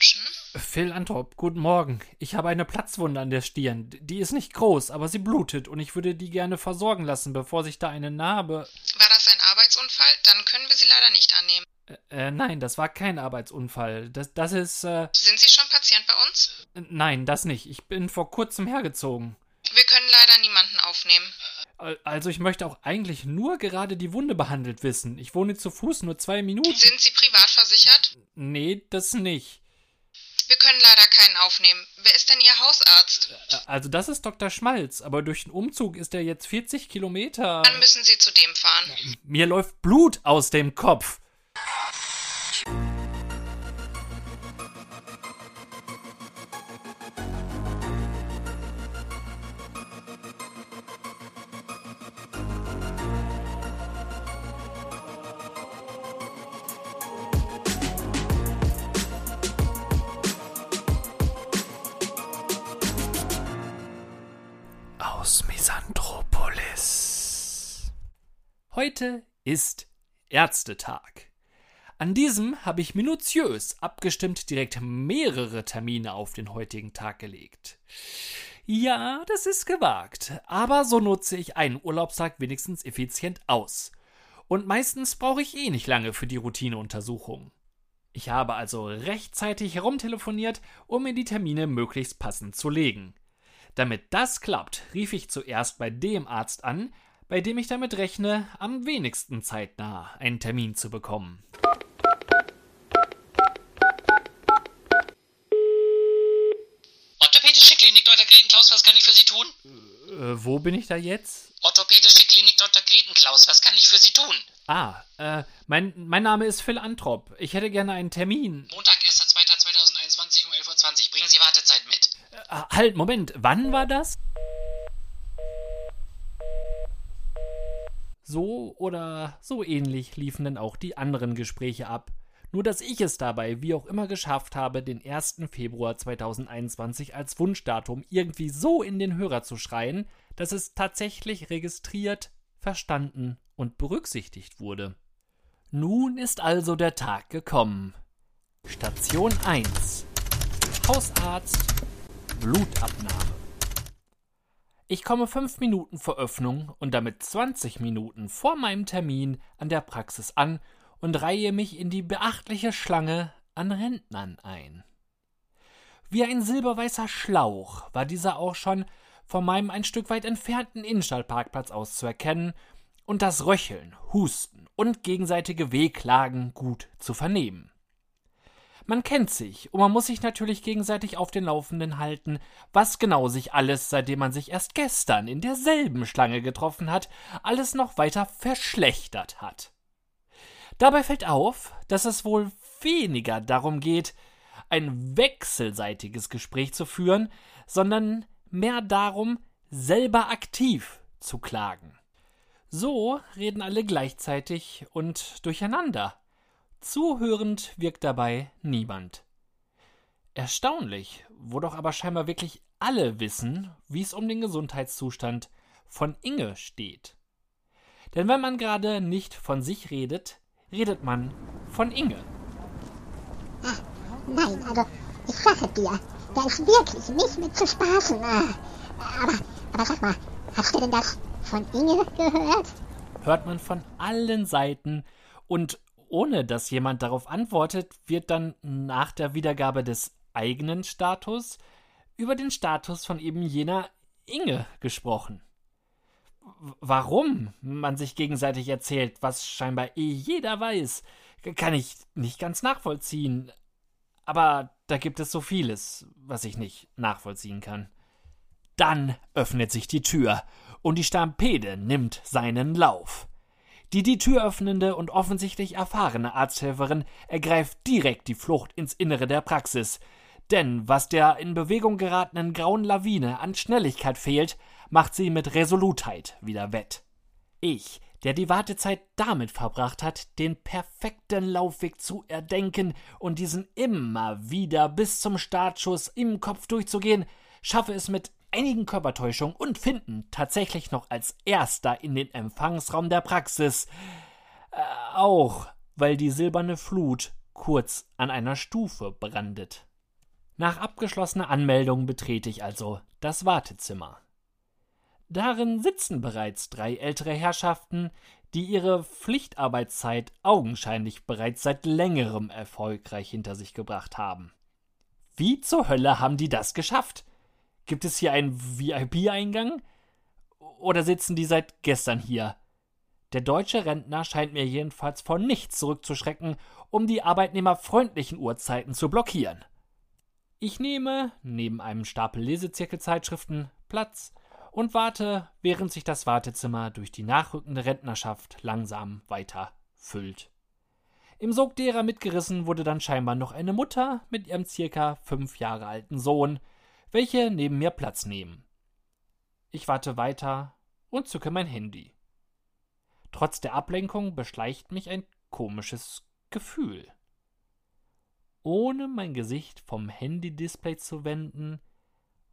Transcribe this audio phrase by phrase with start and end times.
[0.00, 0.22] wünschen?
[0.56, 2.00] Phil Antrop, guten Morgen.
[2.18, 3.90] Ich habe eine Platzwunde an der Stirn.
[4.00, 7.62] Die ist nicht groß, aber sie blutet und ich würde die gerne versorgen lassen, bevor
[7.64, 8.66] sich da eine Narbe.
[8.98, 10.06] War das ein Arbeitsunfall?
[10.24, 11.66] Dann können wir Sie leider nicht annehmen.
[11.86, 14.08] Äh, äh, nein, das war kein Arbeitsunfall.
[14.10, 14.84] Das, das ist.
[14.84, 16.66] Äh, Sind Sie schon Patient bei uns?
[16.88, 17.66] nein, das nicht.
[17.68, 19.36] Ich bin vor kurzem hergezogen.
[19.74, 21.26] Wir können leider niemanden aufnehmen.
[21.78, 25.18] Al- Also, ich möchte auch eigentlich nur gerade die Wunde behandelt wissen.
[25.18, 26.74] Ich wohne zu Fuß nur zwei Minuten.
[26.74, 28.16] Sind Sie privat versichert?
[28.34, 29.59] Nee, das nicht.
[30.50, 31.86] Wir können leider keinen aufnehmen.
[32.02, 33.30] Wer ist denn Ihr Hausarzt?
[33.50, 34.50] Äh, Also, das ist Dr.
[34.50, 37.62] Schmalz, aber durch den Umzug ist er jetzt 40 Kilometer.
[37.62, 38.90] Dann müssen Sie zu dem fahren.
[39.22, 41.20] Mir läuft Blut aus dem Kopf.
[68.80, 69.88] Heute ist
[70.30, 71.26] Ärztetag.
[71.98, 77.78] An diesem habe ich minutiös abgestimmt direkt mehrere Termine auf den heutigen Tag gelegt.
[78.64, 83.92] Ja, das ist gewagt, aber so nutze ich einen Urlaubstag wenigstens effizient aus.
[84.48, 87.50] Und meistens brauche ich eh nicht lange für die Routineuntersuchung.
[88.14, 93.12] Ich habe also rechtzeitig herumtelefoniert, um mir die Termine möglichst passend zu legen.
[93.74, 96.94] Damit das klappt, rief ich zuerst bei dem Arzt an,
[97.30, 101.42] bei dem ich damit rechne, am wenigsten zeitnah einen Termin zu bekommen.
[107.20, 108.26] Orthopädische Klinik Dr.
[108.26, 109.46] Gretenklaus, was kann ich für Sie tun?
[110.08, 111.52] Äh, wo bin ich da jetzt?
[111.62, 112.82] Orthopädische Klinik Dr.
[112.82, 114.34] Gretenklaus, was kann ich für Sie tun?
[114.66, 117.30] Ah, äh, mein, mein Name ist Phil Antrop.
[117.38, 118.68] Ich hätte gerne einen Termin.
[118.72, 121.10] Montag, 1.2.2021 um 11.20 Uhr.
[121.12, 122.10] Bringen Sie Wartezeit mit.
[122.32, 124.18] Äh, halt, Moment, wann war das?
[128.30, 132.12] So oder so ähnlich liefen denn auch die anderen Gespräche ab.
[132.52, 135.42] Nur dass ich es dabei wie auch immer geschafft habe, den 1.
[135.50, 142.30] Februar 2021 als Wunschdatum irgendwie so in den Hörer zu schreien, dass es tatsächlich registriert,
[142.60, 144.94] verstanden und berücksichtigt wurde.
[145.72, 147.94] Nun ist also der Tag gekommen.
[148.64, 150.06] Station 1.
[150.86, 151.58] Hausarzt,
[152.40, 153.39] Blutabnahme.
[154.92, 159.82] Ich komme fünf Minuten vor Öffnung und damit 20 Minuten vor meinem Termin an der
[159.82, 160.58] Praxis an
[160.98, 164.82] und reihe mich in die beachtliche Schlange an Rentnern ein.
[166.08, 168.84] Wie ein silberweißer Schlauch war dieser auch schon
[169.26, 172.52] von meinem ein Stück weit entfernten Innenstadtparkplatz aus zu erkennen
[173.04, 177.70] und das Röcheln, Husten und gegenseitige Wehklagen gut zu vernehmen.
[178.90, 182.40] Man kennt sich und man muss sich natürlich gegenseitig auf den Laufenden halten,
[182.72, 187.08] was genau sich alles, seitdem man sich erst gestern in derselben Schlange getroffen hat,
[187.44, 189.70] alles noch weiter verschlechtert hat.
[190.78, 194.12] Dabei fällt auf, dass es wohl weniger darum geht,
[194.70, 197.30] ein wechselseitiges Gespräch zu führen,
[197.68, 199.38] sondern mehr darum,
[199.70, 201.96] selber aktiv zu klagen.
[202.70, 206.19] So reden alle gleichzeitig und durcheinander.
[206.80, 209.24] Zuhörend wirkt dabei niemand.
[210.32, 215.50] Erstaunlich, wo doch aber scheinbar wirklich alle wissen, wie es um den Gesundheitszustand
[215.88, 217.16] von Inge steht.
[218.14, 220.40] Denn wenn man gerade nicht von sich redet,
[220.72, 221.34] redet man
[221.68, 222.24] von Inge.
[224.26, 224.86] Nein, also
[225.28, 226.00] ich sage dir,
[226.34, 228.16] da ist wirklich nicht mit zu spaßen.
[228.22, 228.24] äh.
[229.20, 229.34] Aber,
[229.72, 230.14] aber sag mal,
[230.56, 232.68] hast du denn das von Inge gehört?
[233.22, 235.04] Hört man von allen Seiten
[235.46, 235.79] und
[236.10, 241.58] ohne dass jemand darauf antwortet, wird dann nach der Wiedergabe des eigenen Status
[242.16, 243.88] über den Status von eben jener
[244.26, 245.42] Inge gesprochen.
[246.80, 251.02] Warum man sich gegenseitig erzählt, was scheinbar eh jeder weiß,
[251.56, 253.52] kann ich nicht ganz nachvollziehen.
[254.24, 257.88] Aber da gibt es so vieles, was ich nicht nachvollziehen kann.
[258.76, 260.42] Dann öffnet sich die Tür
[260.82, 263.29] und die Stampede nimmt seinen Lauf.
[263.92, 269.40] Die die Tür öffnende und offensichtlich erfahrene Arzthelferin ergreift direkt die Flucht ins Innere der
[269.40, 269.98] Praxis.
[270.50, 274.58] Denn was der in Bewegung geratenen grauen Lawine an Schnelligkeit fehlt,
[274.90, 277.02] macht sie mit Resolutheit wieder wett.
[277.60, 284.38] Ich, der die Wartezeit damit verbracht hat, den perfekten Laufweg zu erdenken und diesen immer
[284.40, 287.24] wieder bis zum Startschuss im Kopf durchzugehen,
[287.62, 293.20] schaffe es mit einigen Körpertäuschungen und Finden tatsächlich noch als erster in den Empfangsraum der
[293.20, 293.86] Praxis.
[294.70, 294.82] Äh,
[295.14, 295.66] auch
[295.96, 299.86] weil die silberne Flut kurz an einer Stufe brandet.
[300.56, 304.18] Nach abgeschlossener Anmeldung betrete ich also das Wartezimmer.
[305.28, 308.10] Darin sitzen bereits drei ältere Herrschaften,
[308.54, 314.52] die ihre Pflichtarbeitszeit augenscheinlich bereits seit längerem erfolgreich hinter sich gebracht haben.
[315.36, 317.24] Wie zur Hölle haben die das geschafft?
[317.90, 319.82] Gibt es hier einen VIP-Eingang?
[320.78, 322.54] Oder sitzen die seit gestern hier?
[323.32, 326.54] Der deutsche Rentner scheint mir jedenfalls vor nichts zurückzuschrecken,
[326.90, 329.64] um die arbeitnehmerfreundlichen Uhrzeiten zu blockieren.
[330.60, 334.34] Ich nehme, neben einem Stapel Lesezirkelzeitschriften, Platz
[334.70, 340.48] und warte, während sich das Wartezimmer durch die nachrückende Rentnerschaft langsam weiter füllt.
[341.40, 345.88] Im Sog derer mitgerissen wurde dann scheinbar noch eine Mutter mit ihrem circa fünf Jahre
[345.88, 346.60] alten Sohn,
[347.12, 348.64] welche neben mir Platz nehmen.
[349.70, 350.76] Ich warte weiter
[351.10, 352.14] und zücke mein Handy.
[353.32, 357.06] Trotz der Ablenkung beschleicht mich ein komisches Gefühl.
[358.62, 361.80] Ohne mein Gesicht vom Handy-Display zu wenden,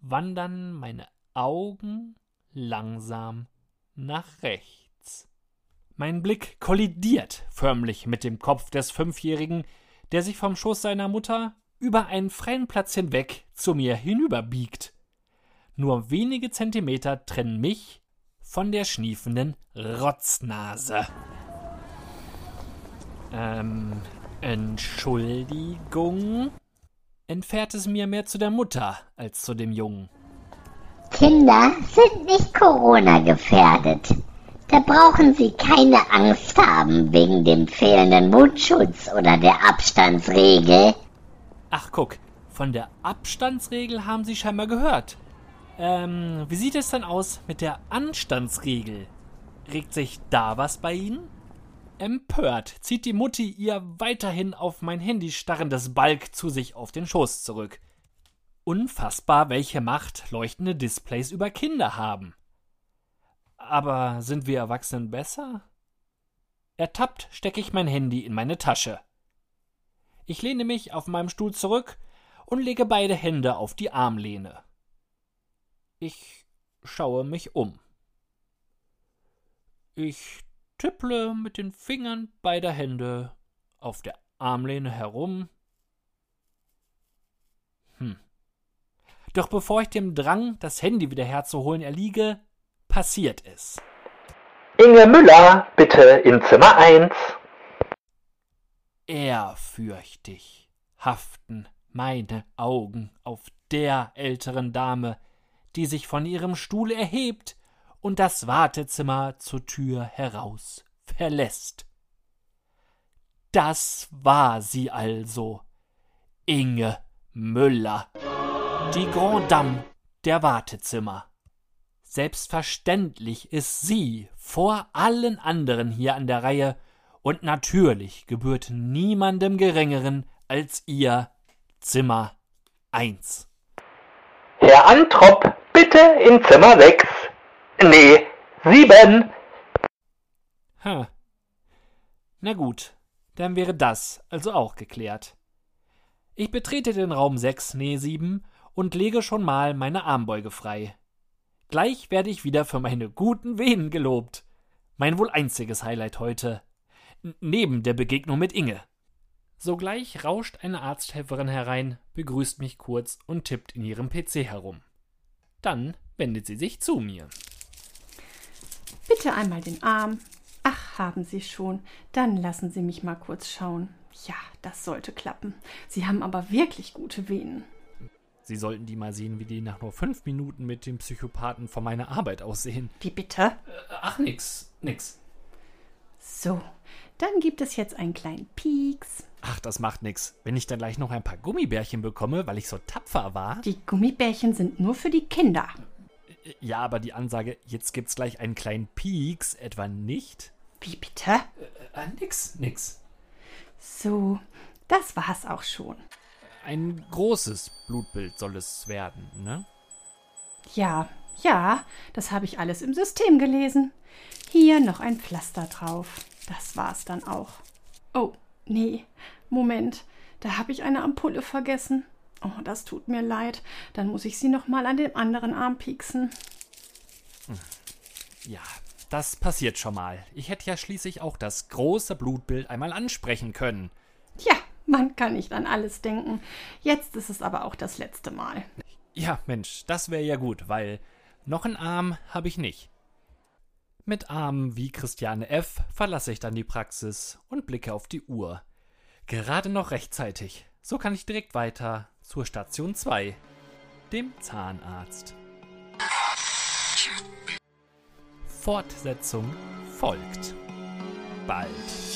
[0.00, 2.16] wandern meine Augen
[2.52, 3.48] langsam
[3.94, 5.28] nach rechts.
[5.96, 9.64] Mein Blick kollidiert förmlich mit dem Kopf des Fünfjährigen,
[10.12, 14.92] der sich vom Schoß seiner Mutter über einen freien Platz hinweg zu mir hinüberbiegt.
[15.76, 18.00] Nur wenige Zentimeter trennen mich
[18.40, 21.06] von der schniefenden Rotznase.
[23.32, 24.00] Ähm,
[24.40, 26.50] Entschuldigung?
[27.26, 30.08] Entfährt es mir mehr zu der Mutter als zu dem Jungen.
[31.10, 34.14] Kinder sind nicht Corona gefährdet.
[34.68, 40.94] Da brauchen Sie keine Angst haben wegen dem fehlenden Mundschutz oder der Abstandsregel.
[41.70, 42.16] Ach, guck,
[42.54, 45.18] von der Abstandsregel haben Sie scheinbar gehört.
[45.76, 49.08] Ähm, wie sieht es denn aus mit der Anstandsregel?
[49.72, 51.28] Regt sich da was bei Ihnen?
[51.98, 57.06] Empört zieht die Mutti ihr weiterhin auf mein Handy starrendes Balk zu sich auf den
[57.06, 57.80] Schoß zurück.
[58.62, 62.34] Unfassbar, welche Macht leuchtende Displays über Kinder haben.
[63.56, 65.62] Aber sind wir Erwachsenen besser?
[66.76, 69.00] Ertappt stecke ich mein Handy in meine Tasche.
[70.26, 71.98] Ich lehne mich auf meinem Stuhl zurück
[72.46, 74.62] und lege beide Hände auf die Armlehne.
[75.98, 76.44] Ich
[76.82, 77.78] schaue mich um.
[79.94, 80.40] Ich
[80.78, 83.32] tipple mit den Fingern beider Hände
[83.78, 85.48] auf der Armlehne herum.
[87.98, 88.16] Hm.
[89.32, 92.40] Doch bevor ich dem Drang, das Handy wieder herzuholen, erliege,
[92.88, 93.80] passiert es.
[94.78, 97.14] Inge Müller, bitte in Zimmer 1.
[99.06, 100.68] Ehrfürchtig
[100.98, 105.18] haften meine Augen auf der älteren Dame,
[105.76, 107.56] die sich von ihrem Stuhl erhebt
[108.00, 111.86] und das Wartezimmer zur Tür heraus verlässt.
[113.52, 115.60] Das war sie also,
[116.44, 116.98] Inge
[117.32, 118.08] Müller
[118.92, 119.84] die Grand Dame
[120.24, 121.26] der Wartezimmer.
[122.02, 126.76] Selbstverständlich ist sie vor allen anderen hier an der Reihe,
[127.22, 131.30] und natürlich gebührt niemandem geringeren als ihr
[131.84, 132.34] Zimmer
[132.92, 133.46] 1.
[134.56, 137.04] Herr Antrop, bitte in Zimmer 6.
[137.82, 138.26] Nee,
[138.64, 139.30] 7.
[140.78, 141.06] Hm.
[142.40, 142.94] Na gut,
[143.34, 145.36] dann wäre das also auch geklärt.
[146.34, 148.42] Ich betrete den Raum 6, nee 7
[148.72, 150.96] und lege schon mal meine Armbeuge frei.
[151.68, 154.46] Gleich werde ich wieder für meine guten Venen gelobt.
[154.96, 156.62] Mein wohl einziges Highlight heute.
[157.22, 158.80] N neben der Begegnung mit Inge.
[159.64, 164.82] Sogleich rauscht eine Arzthelferin herein, begrüßt mich kurz und tippt in ihrem PC herum.
[165.62, 167.30] Dann wendet sie sich zu mir.
[169.08, 170.18] Bitte einmal den Arm.
[170.64, 171.80] Ach, haben Sie schon.
[172.12, 173.88] Dann lassen Sie mich mal kurz schauen.
[174.26, 175.54] Ja, das sollte klappen.
[175.88, 177.64] Sie haben aber wirklich gute Venen.
[178.42, 181.82] Sie sollten die mal sehen, wie die nach nur fünf Minuten mit dem Psychopathen von
[181.82, 182.90] meiner Arbeit aussehen.
[183.00, 183.44] Wie bitte?
[183.66, 185.18] Äh, ach, nix, nix.
[186.18, 186.60] So,
[187.16, 189.24] dann gibt es jetzt einen kleinen Pieks.
[189.46, 190.34] Ach, das macht nix.
[190.42, 193.60] Wenn ich dann gleich noch ein paar Gummibärchen bekomme, weil ich so tapfer war.
[193.60, 195.68] Die Gummibärchen sind nur für die Kinder.
[196.44, 200.52] Äh, ja, aber die Ansage, jetzt gibt's gleich einen kleinen Pieks, etwa nicht?
[200.80, 201.32] Wie bitte?
[201.92, 203.02] Äh, äh, nix, nix.
[203.78, 204.40] So,
[204.88, 205.96] das war's auch schon.
[206.64, 209.66] Ein großes Blutbild soll es werden, ne?
[210.74, 211.10] Ja,
[211.42, 211.84] ja,
[212.14, 213.92] das habe ich alles im System gelesen.
[214.50, 216.24] Hier noch ein Pflaster drauf.
[216.48, 217.50] Das war's dann auch.
[218.14, 218.32] Oh,
[218.66, 219.04] nee,
[219.50, 220.04] Moment,
[220.40, 222.04] da habe ich eine Ampulle vergessen.
[222.42, 223.62] Oh, das tut mir leid.
[223.94, 226.30] Dann muss ich sie noch mal an dem anderen Arm pieksen.
[227.46, 227.58] Hm.
[228.46, 228.60] Ja,
[229.08, 230.24] das passiert schon mal.
[230.34, 233.90] Ich hätte ja schließlich auch das große Blutbild einmal ansprechen können.
[234.38, 234.54] Ja,
[234.86, 236.40] Man kann nicht an alles denken.
[236.82, 238.64] Jetzt ist es aber auch das letzte Mal.
[239.14, 241.00] Ja, Mensch, das wäre ja gut, weil
[241.46, 242.90] noch einen Arm habe ich nicht.
[244.06, 245.80] Mit Armen wie Christiane F.
[245.90, 248.60] verlasse ich dann die Praxis und blicke auf die Uhr.
[249.26, 250.66] Gerade noch rechtzeitig.
[250.82, 253.34] So kann ich direkt weiter zur Station 2,
[254.12, 255.34] dem Zahnarzt.
[258.46, 259.50] Fortsetzung
[259.98, 260.54] folgt.
[261.46, 262.13] Bald.